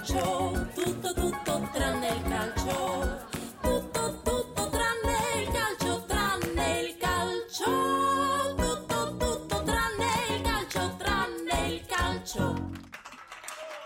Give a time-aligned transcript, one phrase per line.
[0.00, 3.26] calcio, tutto tutto tranne il calcio,
[3.60, 11.84] tutto tutto tranne il calcio, tranne il calcio, tutto tutto tranne il calcio, tranne il
[11.86, 12.70] calcio.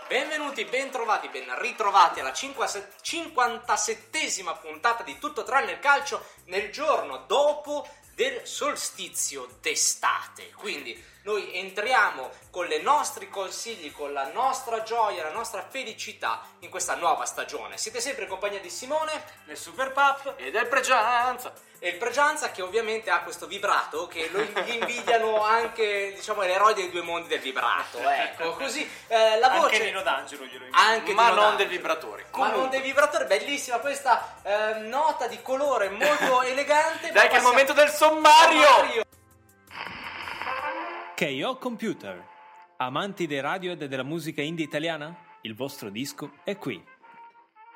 [0.07, 7.85] Benvenuti, bentrovati, ben ritrovati alla 57esima puntata di Tutto tranne il calcio nel giorno dopo
[8.13, 10.53] del solstizio d'estate.
[10.53, 16.69] Quindi noi entriamo con i nostri consigli, con la nostra gioia, la nostra felicità in
[16.69, 17.77] questa nuova stagione.
[17.77, 19.11] Siete sempre in compagnia di Simone
[19.45, 21.51] nel Super Pup e del Pregianza.
[21.79, 26.89] E il Pregianza che ovviamente ha questo vibrato che lo invidiano anche diciamo l'eroe dei
[26.89, 27.97] due mondi del vibrato.
[27.99, 30.79] Ecco, così eh, la voce Anche Nino D'Angelo glielo invidio.
[30.79, 31.57] anche ma non D'Angelo.
[31.57, 32.21] del vibratore.
[32.23, 37.11] Ma Comunque, non dei vibratori, bellissima questa eh, nota di colore molto elegante.
[37.11, 38.63] dai ma che è il momento del sommario.
[38.63, 39.04] Sommario.
[41.15, 42.21] KO Computer.
[42.75, 45.17] Amanti dei radio e della musica indie italiana?
[45.43, 46.83] Il vostro disco è qui.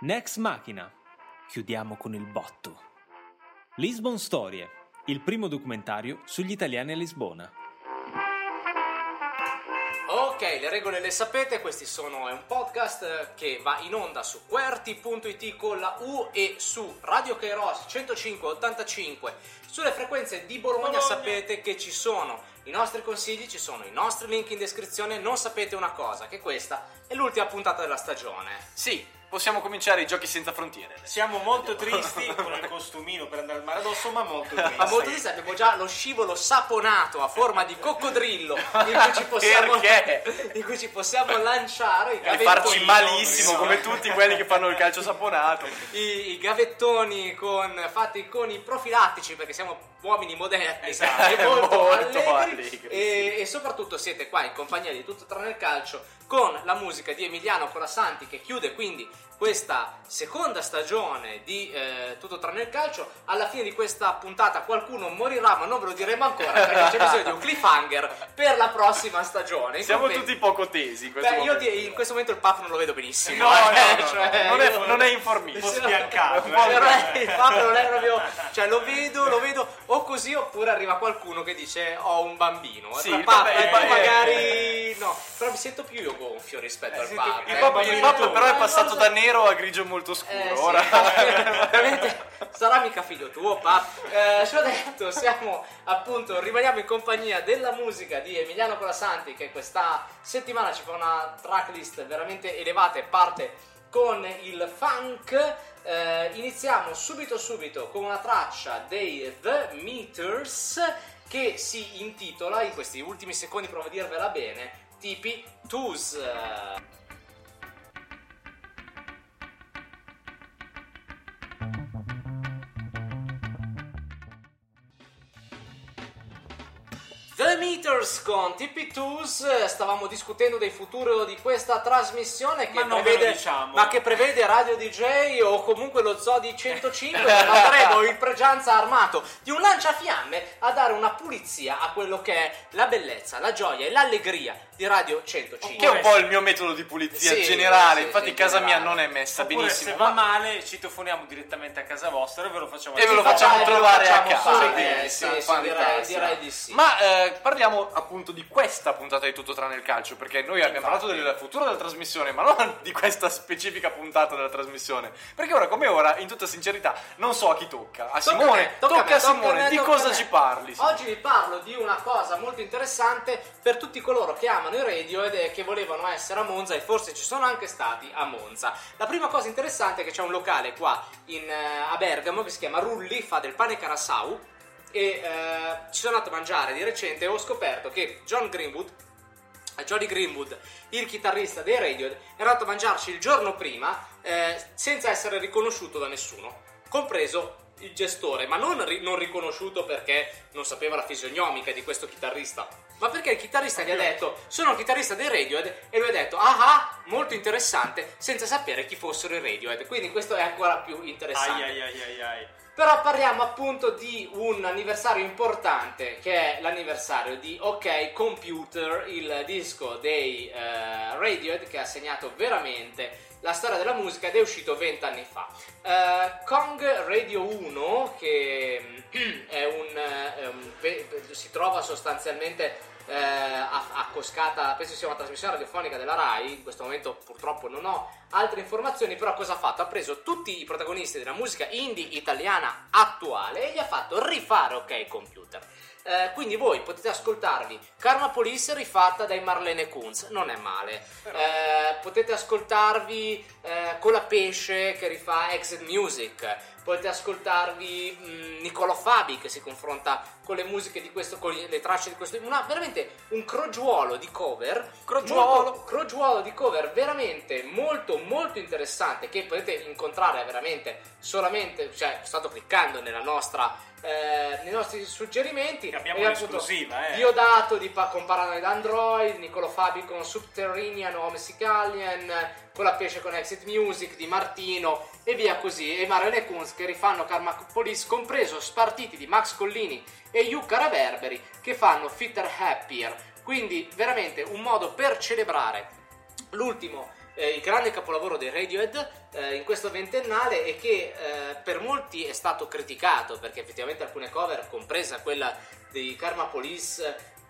[0.02, 0.92] Next Machina.
[1.48, 2.82] Chiudiamo con il botto.
[3.78, 4.68] Lisbon Storie.
[5.06, 7.50] Il primo documentario sugli italiani a Lisbona.
[10.42, 14.48] Ok, le regole le sapete, questi sono è un podcast che va in onda su
[14.48, 19.34] QWERTY.it con la U e su Radio Kairos 105.85
[19.70, 21.02] sulle frequenze di Bologna, Bologna.
[21.02, 25.36] sapete che ci sono i nostri consigli, ci sono i nostri link in descrizione, non
[25.36, 28.52] sapete una cosa, che questa è l'ultima puntata della stagione.
[28.72, 30.96] Sì, possiamo cominciare i giochi senza frontiere.
[31.04, 34.76] Siamo molto tristi con il costumino per andare al mare addosso, ma molto tristi.
[34.76, 38.64] Ma molto sé abbiamo già lo scivolo saponato a forma di coccodrillo in
[39.04, 39.74] cui ci possiamo,
[40.66, 45.02] cui ci possiamo lanciare i E farci malissimo come tutti quelli che fanno il calcio
[45.02, 45.68] saponato.
[45.92, 51.36] I, i gavettoni con, fatti con i profilattici perché siamo uomini moderni Esatto.
[51.36, 52.59] e molto, Molto allegri,
[53.60, 57.68] soprattutto siete qua in compagnia di tutto tranne il calcio con la musica di Emiliano
[57.68, 59.06] Colasanti che chiude quindi
[59.50, 65.08] questa seconda stagione di eh, Tutto tranne il calcio alla fine di questa puntata qualcuno
[65.10, 68.68] morirà ma non ve lo diremo ancora perché c'è bisogno di un cliffhanger per la
[68.70, 71.70] prossima stagione In Siamo compenso- tutti poco tesi in questo Beh, io momento.
[71.72, 74.48] di- in questo momento il Papa non lo vedo benissimo No, no, eh, no, cioè,
[74.50, 75.66] non, è, io- non è informista.
[75.68, 77.20] Un po' po' eh.
[77.22, 78.22] il Papa non è proprio
[78.52, 82.94] cioè lo vedo lo vedo o così oppure arriva qualcuno che dice ho un bambino
[82.98, 86.96] Sì, il Papa, Papa- poi eh, magari no però mi sento più io gonfio rispetto
[87.00, 87.60] Eh, al Papa il eh.
[87.60, 88.32] Papa- il Papa tu.
[88.32, 90.38] però è Ma passato da nero a grigio molto scuro.
[90.38, 90.82] Eh, sì, Ora
[91.72, 93.86] veramente sarà mica figlio tuo, Pap.
[94.12, 99.52] Eh, ci ho detto, siamo appunto, rimaniamo in compagnia della musica di Emiliano Colasanti che
[99.52, 103.54] questa settimana ci fa una tracklist veramente elevata e parte
[103.90, 105.56] con il funk.
[105.84, 110.82] Eh, iniziamo subito subito con una traccia dei The Meters
[111.28, 116.18] che si intitola, in questi ultimi secondi provo a dirvela bene, tipi Tus.
[127.40, 133.12] The Meters con TP2s stavamo discutendo del futuro di questa trasmissione che, Ma non ve
[133.12, 133.74] lo prevede, diciamo.
[133.76, 138.74] ma che prevede Radio DJ o comunque lo Zoo di 105 dove manderemo il pregianza
[138.74, 143.54] armato di un lanciafiamme a dare una pulizia a quello che è la bellezza, la
[143.54, 147.34] gioia e l'allegria di Radio 105 che è un po' il mio metodo di pulizia
[147.36, 148.02] Sì, generale.
[148.02, 148.82] sì, Infatti, sì, casa generale.
[148.82, 149.92] mia non è messa Oppure benissimo.
[149.92, 153.14] se va ma- male citofoniamo direttamente a casa vostra e ve lo facciamo E ve
[153.14, 154.38] lo facciamo trovare a casa.
[154.60, 155.60] fare, Sì, fantastico.
[155.62, 156.74] direi, direi di sì.
[156.74, 160.88] Ma eh, parliamo appunto di questa puntata di Tutto tranne il calcio, perché noi abbiamo
[160.88, 165.12] parlato del futuro della trasmissione, ma non di questa specifica puntata della trasmissione.
[165.36, 168.12] Perché ora come ora, in tutta sincerità, non so a chi tocca.
[168.12, 170.74] A Tocca Simone, me, tocca, me, a Simone, me, di tocca cosa ci parli?
[170.74, 170.92] Simone?
[170.92, 175.24] Oggi vi parlo di una cosa molto interessante per tutti coloro che amano i radio
[175.24, 178.74] ed è che volevano essere a Monza e forse ci sono anche stati a Monza.
[178.98, 182.50] La prima cosa interessante è che c'è un locale qua in, eh, a Bergamo che
[182.50, 184.40] si chiama Rulli, fa del pane carasau
[184.92, 185.22] e eh,
[185.92, 188.92] ci sono andato a mangiare di recente e ho scoperto che John Greenwood
[189.84, 190.58] Johnny Greenwood,
[190.90, 196.00] il chitarrista dei Radiohead, è andato a mangiarci il giorno prima eh, senza essere riconosciuto
[196.00, 201.72] da nessuno, compreso il gestore, ma non, ri- non riconosciuto perché non sapeva la fisionomica
[201.72, 205.76] di questo chitarrista, ma perché il chitarrista gli ha detto sono il chitarrista dei Radiohead
[205.90, 210.12] e lui ha detto ah ah, molto interessante, senza sapere chi fossero i Radiohead, quindi
[210.12, 211.64] questo è ancora più interessante.
[211.64, 212.48] Ai ai ai ai ai.
[212.80, 219.96] Però parliamo appunto di un anniversario importante che è l'anniversario di OK Computer, il disco
[219.96, 225.26] dei eh, Radiohead che ha segnato veramente la storia della musica ed è uscito vent'anni
[225.30, 225.50] fa.
[225.82, 228.82] Eh, Kong Radio 1, che
[229.14, 230.72] mm, è un, eh, è un-
[231.32, 236.84] si trova sostanzialmente eh, a- accoscata, penso sia una trasmissione radiofonica della RAI, in questo
[236.84, 239.82] momento purtroppo non ho altre informazioni, però cosa ha fatto?
[239.82, 244.76] Ha preso tutti i protagonisti della musica indie italiana attuale e gli ha fatto rifare
[244.76, 245.62] OK Computer.
[246.04, 251.06] Eh, quindi voi potete ascoltarvi Karma Police rifatta dai Marlene Kunz, non è male.
[251.26, 256.58] Eh, potete ascoltarvi eh, Cola Pesce che rifà Exit Music.
[256.84, 261.80] Potete ascoltarvi mh, Niccolò Fabi che si confronta con le musiche di questo, con le
[261.80, 262.38] tracce di questo.
[262.42, 264.92] Una, veramente un crogiuolo di cover.
[265.06, 265.46] Crogiuolo.
[265.64, 272.40] molto- crogiuolo di cover veramente molto molto interessante che potete incontrare veramente solamente, cioè sto
[272.50, 277.16] cliccando nella nostra eh, nei nostri suggerimenti Abbiamo E appunto un'esclusiva, eh.
[277.16, 282.32] Diodato di pa- con Paranoid Android, Niccolo Fabi con Subterranean, Home Sicalian,
[282.74, 285.98] con la pesce con Exit Music di Martino e via così.
[285.98, 291.42] E Marianne Kunz che rifanno Karma Police, compreso Spartiti di Max Collini e Yucca Reverberi
[291.62, 293.16] che fanno Fitter Happier.
[293.44, 295.98] Quindi veramente un modo per celebrare
[296.52, 301.80] l'ultimo eh, il grande capolavoro dei Radiohead eh, in questo ventennale e che eh, per
[301.80, 305.56] molti è stato criticato perché effettivamente alcune cover, compresa quella
[305.92, 306.50] di Karma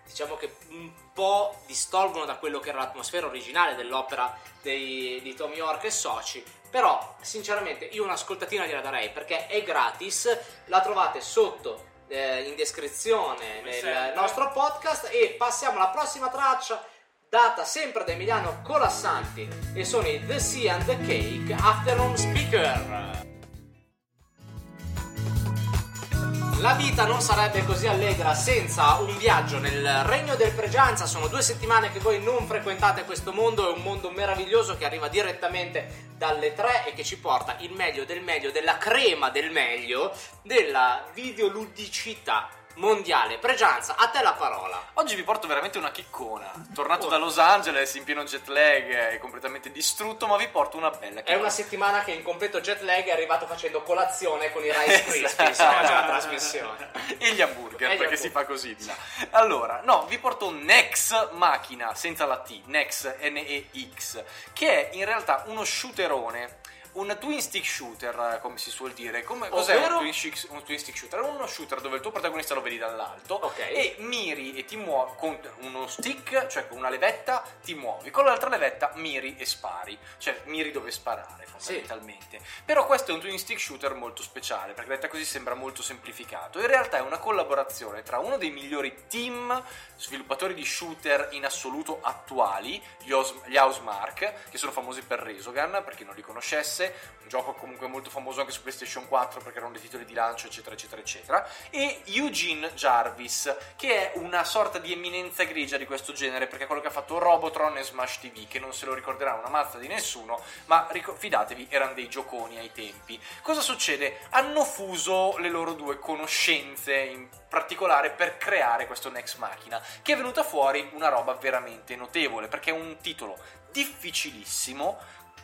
[0.04, 5.52] diciamo che un po' distolgono da quello che era l'atmosfera originale dell'opera dei- di Tom
[5.52, 6.44] York e Soci.
[6.70, 13.58] Però, sinceramente, io un'ascoltatina gliela darei perché è gratis, la trovate sotto eh, in descrizione
[13.58, 14.14] Come nel sempre.
[14.14, 16.84] nostro podcast e passiamo alla prossima traccia
[17.28, 23.39] data sempre da Emiliano Colassanti e sono i The Sea and the Cake Afternoon Speaker.
[26.60, 31.06] La vita non sarebbe così allegra senza un viaggio nel regno del pregianza.
[31.06, 35.08] Sono due settimane che voi non frequentate questo mondo, è un mondo meraviglioso che arriva
[35.08, 40.12] direttamente dalle tre e che ci porta il meglio del meglio, della crema del meglio,
[40.42, 43.38] della videoludicità mondiale.
[43.38, 44.82] Pregianza, a te la parola.
[44.94, 46.50] Oggi vi porto veramente una chiccona.
[46.74, 50.90] Tornato da Los Angeles in pieno jet lag e completamente distrutto, ma vi porto una
[50.90, 51.38] bella È chicona.
[51.38, 55.50] una settimana che in completo jet lag è arrivato facendo colazione con i Rice Krispies
[55.50, 55.82] Esatto.
[55.84, 56.90] oggi alla trasmissione.
[57.18, 58.18] e gli hamburger, E gli perché hamburger.
[58.18, 58.96] si fa così di là.
[59.30, 64.24] Allora, no, vi porto Nex Machina, senza la T, Nex N-E-X,
[64.54, 66.58] che è in realtà uno shooterone.
[66.92, 69.22] Un twin stick shooter, come si suol dire.
[69.22, 71.20] Come, cos'è un twin, stick, un twin stick shooter?
[71.20, 73.58] È uno shooter dove il tuo protagonista lo vedi dall'alto Ok.
[73.60, 78.10] e miri e ti muovi con uno stick, cioè con una levetta, ti muovi.
[78.10, 79.96] Con l'altra levetta miri e spari.
[80.18, 82.40] Cioè miri dove sparare, fondamentalmente.
[82.64, 86.58] Però questo è un twin stick shooter molto speciale, perché detta così sembra molto semplificato.
[86.58, 89.62] In realtà è una collaborazione tra uno dei migliori team
[89.96, 95.82] sviluppatori di shooter in assoluto attuali, gli, Os- gli Housemark, che sono famosi per Resogun,
[95.84, 99.58] per chi non li conoscesse, un gioco comunque molto famoso anche su PlayStation 4 perché
[99.58, 104.78] erano dei titoli di lancio, eccetera, eccetera, eccetera, e Eugene Jarvis, che è una sorta
[104.78, 108.20] di eminenza grigia di questo genere, perché è quello che ha fatto Robotron e Smash
[108.20, 112.08] TV, che non se lo ricorderà una mazza di nessuno, ma ric- fidatevi, erano dei
[112.08, 113.20] gioconi ai tempi.
[113.42, 114.20] Cosa succede?
[114.30, 120.16] Hanno fuso le loro due conoscenze in particolare per creare questo Next Machina, che è
[120.16, 123.38] venuta fuori una roba veramente notevole, perché è un titolo
[123.72, 124.98] difficilissimo,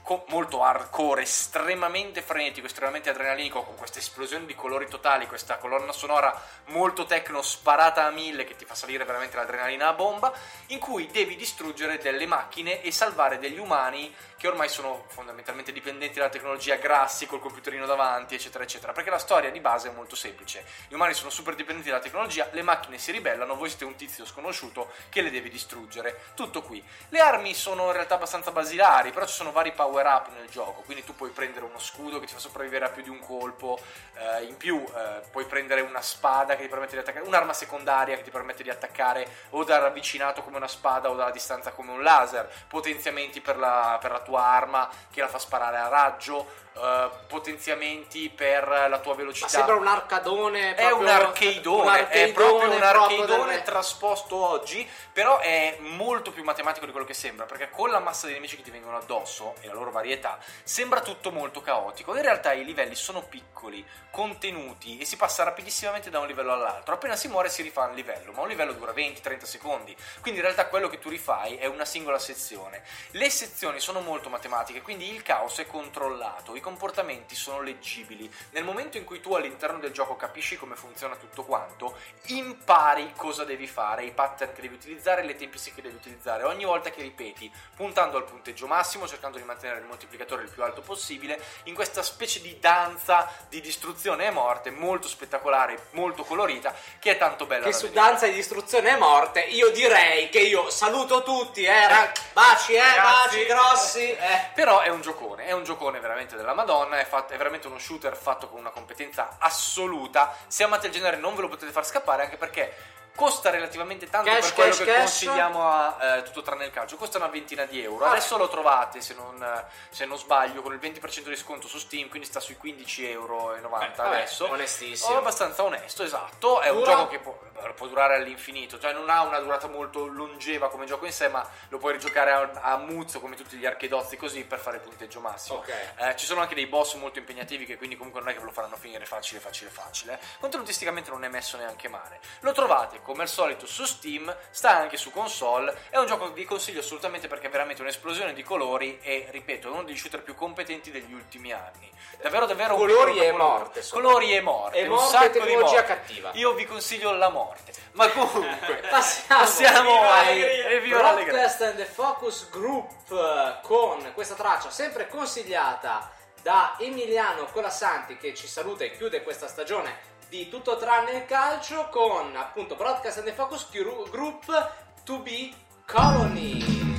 [0.06, 5.90] co- molto hardcore, estremamente frenetico, estremamente adrenalinico, con queste esplosioni di colori totali, questa colonna
[5.90, 10.32] sonora molto techno sparata a mille che ti fa salire veramente l'adrenalina a bomba,
[10.66, 16.18] in cui devi distruggere delle macchine e salvare degli umani che ormai sono fondamentalmente dipendenti
[16.18, 18.92] dalla tecnologia, grassi col computerino davanti, eccetera, eccetera.
[18.92, 20.64] Perché la storia di base è molto semplice.
[20.86, 24.24] Gli umani sono super dipendenti dalla tecnologia, le macchine si ribellano, voi siete un tizio
[24.24, 26.20] sconosciuto che le devi distruggere.
[26.34, 26.84] Tutto qui.
[27.08, 30.82] Le armi sono in realtà abbastanza basilari, però ci sono vari power up nel gioco,
[30.82, 33.78] quindi tu puoi prendere uno scudo che ti fa sopravvivere a più di un colpo,
[34.14, 38.16] eh, in più eh, puoi prendere una spada che ti permette di attaccare, un'arma secondaria
[38.16, 41.92] che ti permette di attaccare o da ravvicinato come una spada o dalla distanza come
[41.92, 46.64] un laser, potenziamenti per la, per la tua arma che la fa sparare a raggio,
[46.76, 49.46] eh, potenziamenti per la tua velocità.
[49.46, 50.74] Ma sembra un arcadone.
[50.74, 56.44] È un arcadeone, è proprio un proprio arcadeone delle- trasposto oggi, però è molto più
[56.44, 59.54] matematico di quello che sembra, perché con la massa di nemici che ti vengono addosso
[59.60, 62.14] e la loro varietà, sembra tutto molto caotico.
[62.14, 66.94] In realtà i livelli sono piccoli, contenuti e si passa rapidissimamente da un livello all'altro.
[66.94, 69.96] Appena si muore si rifà un livello, ma un livello dura 20-30 secondi.
[70.20, 72.82] Quindi in realtà quello che tu rifai è una singola sezione.
[73.10, 78.28] Le sezioni sono molto matematiche, quindi il caos è controllato, i comportamenti sono leggibili.
[78.50, 81.96] Nel momento in cui tu all'interno del gioco capisci come funziona tutto quanto,
[82.26, 86.64] impari cosa devi fare, i pattern che devi utilizzare, le tempistiche che devi utilizzare ogni
[86.64, 90.80] volta che ripeti, puntando al punteggio massimo, cercando di mantenere il moltiplicatore il più alto
[90.80, 97.12] possibile in questa specie di danza di distruzione e morte molto spettacolare, molto colorita, che
[97.12, 98.06] è tanto bella Che da su vedere.
[98.06, 103.36] danza di distruzione e morte io direi che io saluto tutti, eh, baci, eh, Ragazzi.
[103.36, 104.50] baci grossi, eh.
[104.52, 107.78] Però è un giocone, è un giocone veramente della Madonna, è, fatto- è veramente uno
[107.78, 110.34] shooter fatto con una competenza assoluta.
[110.48, 112.74] Se amate il genere non ve lo potete far scappare anche perché
[113.16, 114.98] costa relativamente tanto Cash, per quello cash, che cash.
[114.98, 116.96] consigliamo a eh, tutto tranne il calcio.
[116.96, 118.04] Costa una ventina di euro.
[118.04, 118.10] Ah.
[118.10, 122.08] Adesso lo trovate, se non, se non sbaglio, con il 20% di sconto su Steam,
[122.08, 124.50] quindi sta sui 15,90 euro Vabbè, adesso.
[124.50, 125.14] onestissimo.
[125.14, 126.60] Oh, abbastanza onesto, esatto.
[126.60, 126.90] È un Dura?
[126.90, 127.38] gioco che può,
[127.74, 131.48] può durare all'infinito, cioè non ha una durata molto longeva come gioco in sé, ma
[131.68, 135.20] lo puoi rigiocare a, a muzzo come tutti gli archedozzi così per fare il punteggio
[135.20, 135.58] massimo.
[135.58, 135.72] Ok.
[135.96, 138.46] Eh, ci sono anche dei boss molto impegnativi che quindi comunque non è che ve
[138.46, 140.18] lo faranno finire facile, facile, facile.
[140.40, 142.20] Contenutisticamente non è messo neanche male.
[142.40, 145.76] Lo trovate come al solito su Steam, sta anche su console.
[145.90, 149.68] È un gioco che vi consiglio assolutamente perché è veramente un'esplosione di colori e ripeto,
[149.68, 151.90] è uno degli shooter più competenti degli ultimi anni.
[152.20, 153.84] Davvero, davvero un Colori e morte.
[153.90, 154.78] Colori e morte.
[154.78, 155.86] E un morte, sacco di tecnologia morte.
[155.86, 156.30] cattiva.
[156.34, 157.45] Io vi consiglio la morte.
[157.92, 160.88] Ma comunque, Passiamo, passiamo ai.
[160.88, 166.10] Broadcast and the Focus Group eh, con questa traccia sempre consigliata
[166.42, 171.88] da Emiliano Colasanti che ci saluta e chiude questa stagione di tutto tranne il calcio
[171.90, 174.72] con appunto Broadcast and the Focus Group
[175.04, 175.52] To Be
[175.86, 176.95] Colony.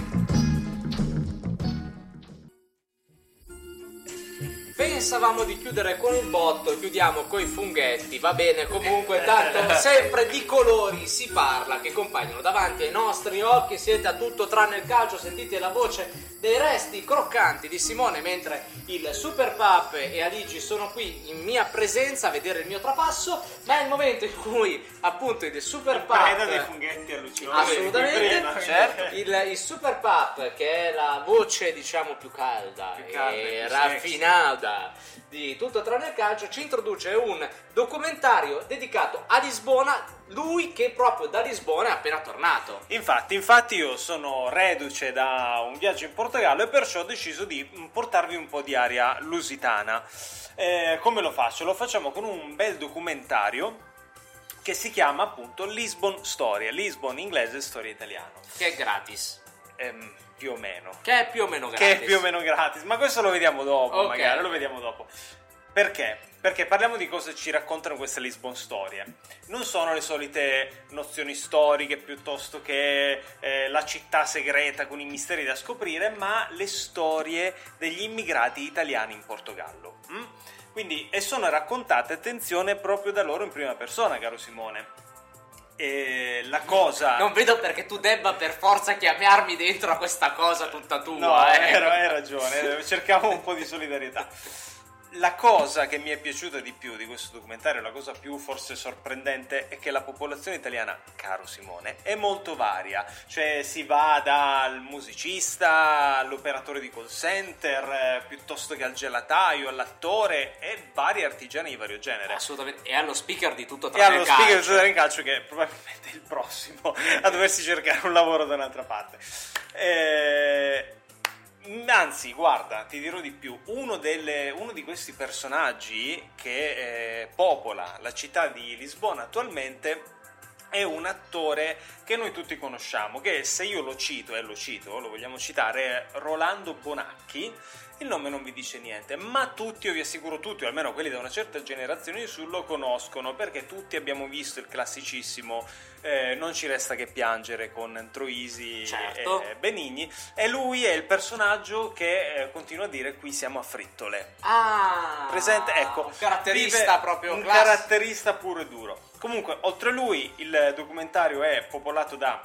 [4.97, 10.43] Pensavamo di chiudere con il botto, chiudiamo coi funghetti, va bene, comunque tanto sempre di
[10.43, 15.19] colori si parla che compaiono davanti ai nostri occhi, siete a tutto tranne il calcio,
[15.19, 20.89] sentite la voce dei resti croccanti di Simone mentre il Super Pup e Aligi sono
[20.91, 24.81] qui in mia presenza a vedere il mio trapasso, ma è il momento in cui
[25.01, 27.71] appunto il Super Preda dei funghetti allucinanti.
[27.71, 28.61] Assolutamente, Preda.
[28.61, 29.15] certo.
[29.15, 33.75] il, il Super Pup che è la voce diciamo più calda, Più calda, e più
[33.75, 34.93] raffinata
[35.29, 41.27] di tutto tranne il calcio ci introduce un documentario dedicato a Lisbona, lui che proprio
[41.27, 42.81] da Lisbona è appena tornato.
[42.87, 47.67] Infatti, infatti io sono reduce da un viaggio in Portogallo e perciò ho deciso di
[47.67, 50.03] mm, portarvi un po' di aria lusitana.
[50.55, 51.63] Eh, come lo faccio?
[51.65, 53.85] Lo facciamo con un bel documentario
[54.61, 58.39] che si chiama appunto Lisbon Storia, Lisbon inglese storia italiano.
[58.55, 59.41] Che è gratis.
[59.77, 60.91] Ehm, più o meno.
[61.01, 61.87] Che è più o meno gratis.
[61.87, 64.07] Che è più o meno gratis, ma questo lo vediamo dopo, Ok.
[64.07, 65.07] magari lo vediamo dopo.
[65.77, 66.17] Perché?
[66.41, 69.17] Perché parliamo di cosa ci raccontano queste Lisbon storie.
[69.49, 75.43] Non sono le solite nozioni storiche piuttosto che eh, la città segreta con i misteri
[75.43, 79.99] da scoprire, ma le storie degli immigrati italiani in Portogallo.
[80.11, 80.23] mm?
[80.71, 84.83] Quindi, e sono raccontate, attenzione, proprio da loro in prima persona, caro Simone.
[85.75, 87.19] E la cosa...
[87.19, 91.19] Non vedo perché tu debba per forza chiamarmi dentro a questa cosa tutta tua.
[91.19, 91.75] No, eh.
[91.75, 94.27] hai, ragione, cercavo un po' di solidarietà.
[95.11, 98.75] La cosa che mi è piaciuta di più di questo documentario, la cosa più forse
[98.75, 103.05] sorprendente, è che la popolazione italiana, caro Simone, è molto varia.
[103.27, 110.59] Cioè si va dal musicista all'operatore di call center, eh, piuttosto che al gelataio, all'attore
[110.59, 112.33] e vari artigiani di vario genere.
[112.33, 112.87] Assolutamente.
[112.87, 114.81] E allo speaker di tutto E tranne allo il speaker calcio.
[114.81, 118.83] di in calcio che è probabilmente il prossimo a doversi cercare un lavoro da un'altra
[118.83, 119.17] parte.
[119.73, 120.95] Eh,
[121.87, 127.97] anzi, guarda, ti dirò di più, uno, delle- uno di questi personaggi che eh, popola
[128.01, 130.15] la città di Lisbona attualmente
[130.69, 134.99] è un attore che noi tutti conosciamo, che se io lo cito, e lo cito,
[134.99, 137.53] lo vogliamo citare, è Rolando Bonacchi.
[137.99, 141.09] Il nome non vi dice niente, ma tutti, io vi assicuro tutti, o almeno quelli
[141.09, 145.65] da una certa generazione in su, lo conoscono, perché tutti abbiamo visto il classicissimo
[146.01, 149.41] eh, Non ci resta che piangere con Troisi Certo.
[149.41, 153.63] e Benigni, e lui è il personaggio che eh, continua a dire qui siamo a
[153.63, 154.35] frittole.
[154.41, 157.63] Ah, Presente, ecco, un caratterista proprio un classico.
[157.65, 159.09] caratterista puro e duro.
[159.17, 162.39] Comunque, oltre a lui, il documentario è popolato da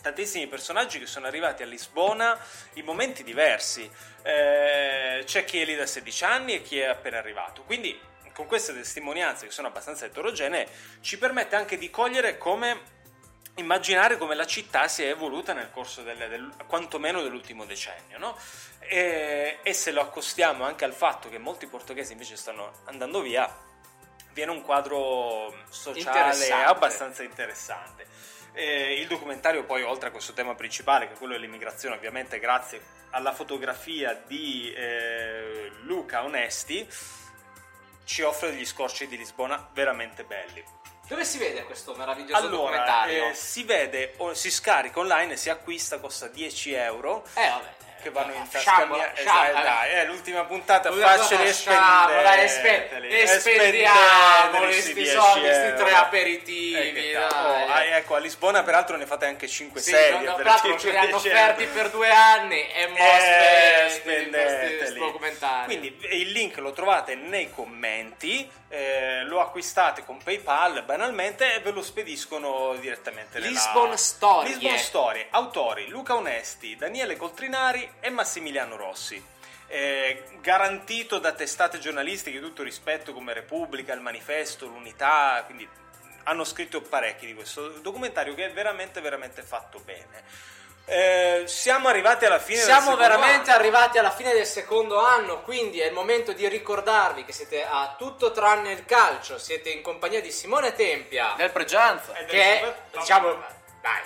[0.00, 2.38] tantissimi personaggi che sono arrivati a Lisbona
[2.74, 3.90] in momenti diversi.
[4.22, 7.62] Eh, c'è chi è lì da 16 anni e chi è appena arrivato.
[7.62, 7.98] Quindi,
[8.32, 10.68] con queste testimonianze che sono abbastanza eterogenee,
[11.00, 12.96] ci permette anche di cogliere come
[13.58, 18.38] immaginare come la città si è evoluta nel corso del, del- quantomeno dell'ultimo decennio, no?
[18.78, 23.52] E, e se lo accostiamo anche al fatto che molti portoghesi invece stanno andando via,
[24.32, 26.64] viene un quadro sociale Interessante.
[26.64, 28.06] abbastanza interessante.
[28.52, 32.80] Eh, il documentario poi, oltre a questo tema principale, che è quello dell'immigrazione, ovviamente grazie
[33.10, 36.86] alla fotografia di eh, Luca Onesti,
[38.04, 40.64] ci offre degli scorci di Lisbona veramente belli.
[41.06, 43.28] Dove si vede questo meraviglioso Allora, documentario?
[43.30, 47.24] eh, si vede, o si scarica online e si acquista, costa 10 euro.
[47.34, 47.74] Eh, vabbè.
[48.02, 49.12] Che vanno in Eh, tasca mia.
[49.14, 53.08] Esatto, dai, è l'ultima puntata, L'ultima puntata, sciabola, dai, spendeteli.
[53.08, 57.22] spe- e E spendiamo spendeteli questi 10 soldi, questi tre aperitivi, Eh, dai.
[57.24, 60.10] Oh, ah, ecco, a Lisbona peraltro ne fate anche 5 Sì, serie.
[60.20, 62.96] non- per tra l'altro tipo ce li hanno 10 offerti per due anni e mo
[62.96, 63.57] Eh, spendi questi
[65.30, 65.64] documentari.
[65.66, 71.70] Quindi il link lo trovate nei commenti, eh, lo acquistate con PayPal banalmente e ve
[71.70, 74.54] lo spediscono direttamente nella- Lisbon Storie.
[74.54, 79.22] Lisbon Storie, autori Luca Onesti, Daniele Coltrinari e Massimiliano Rossi.
[79.70, 85.68] Eh, garantito da testate giornalistiche di tutto rispetto come Repubblica, Il Manifesto, L'Unità, quindi
[86.24, 90.56] hanno scritto parecchi di questo documentario che è veramente veramente fatto bene.
[90.90, 93.58] Eh, siamo arrivati alla fine del Siamo secondo veramente anno.
[93.60, 97.94] arrivati alla fine del secondo anno, quindi è il momento di ricordarvi che siete a
[97.98, 102.14] tutto tranne il calcio, siete in compagnia di Simone Tempia, Del Pregianza.
[102.16, 103.32] Ed che è, Super- diciamo,
[103.82, 104.00] dai,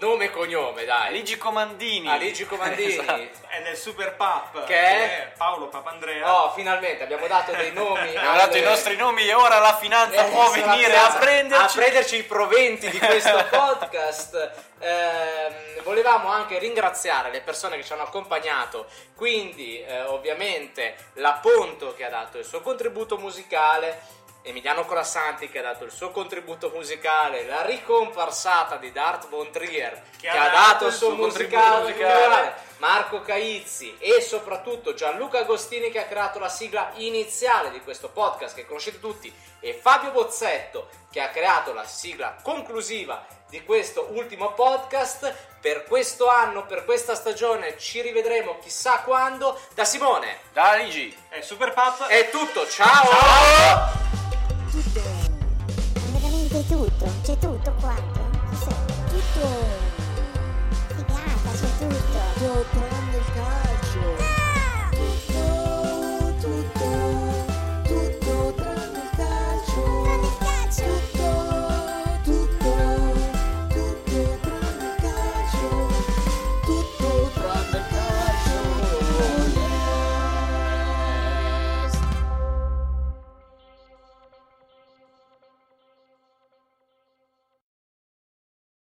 [0.00, 1.12] nome e cognome, dai.
[1.12, 2.08] Ligi Comandini.
[2.10, 2.92] Aligi Comandini.
[3.04, 3.46] Esatto.
[3.48, 5.32] è nel Super Pap Che è?
[5.38, 8.08] Paolo Papandrea Oh, finalmente abbiamo dato dei nomi.
[8.16, 11.18] Abbiamo dato i nostri nomi e ora la finanza Eh, può venire la a finanza-
[11.18, 11.78] prenderci.
[11.78, 14.50] a prenderci i proventi di questo podcast.
[14.84, 18.84] Ehm, volevamo anche ringraziare le persone che ci hanno accompagnato,
[19.16, 23.98] quindi eh, ovviamente la Ponto che ha dato il suo contributo musicale.
[24.46, 30.02] Emiliano Colassanti che ha dato il suo contributo musicale, la ricomparsata di Dart Von Trier
[30.18, 32.54] che, ha dato il suo contributo musicale, musicale.
[32.76, 38.54] Marco Caizzi e soprattutto Gianluca Agostini che ha creato la sigla iniziale di questo podcast
[38.54, 44.52] che conoscete tutti e Fabio Bozzetto che ha creato la sigla conclusiva di questo ultimo
[44.52, 45.32] podcast.
[45.60, 49.58] Per questo anno, per questa stagione ci rivedremo chissà quando.
[49.74, 50.40] Da Simone.
[50.52, 51.16] Da Ligi.
[51.28, 52.68] è Super Pap è tutto.
[52.68, 54.23] Ciao.